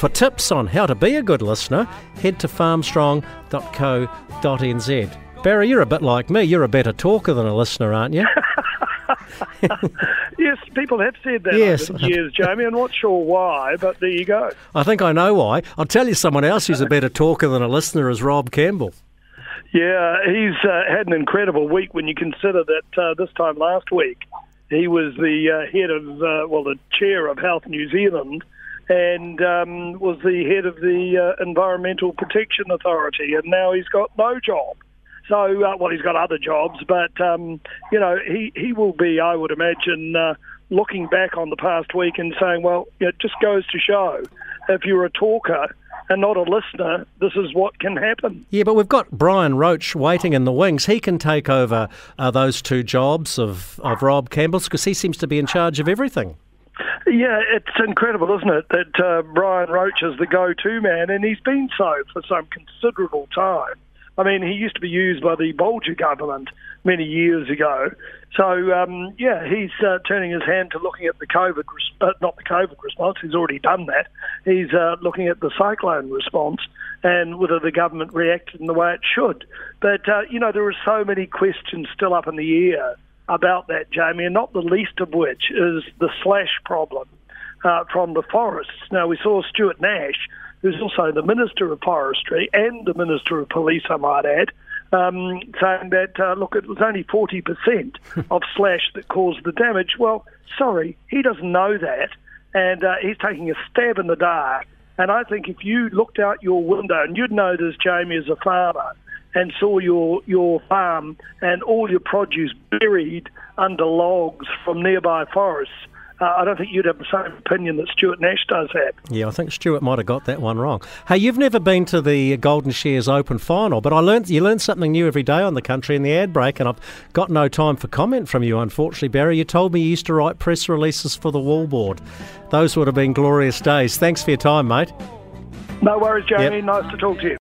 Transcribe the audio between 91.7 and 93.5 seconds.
of Forestry and the Minister of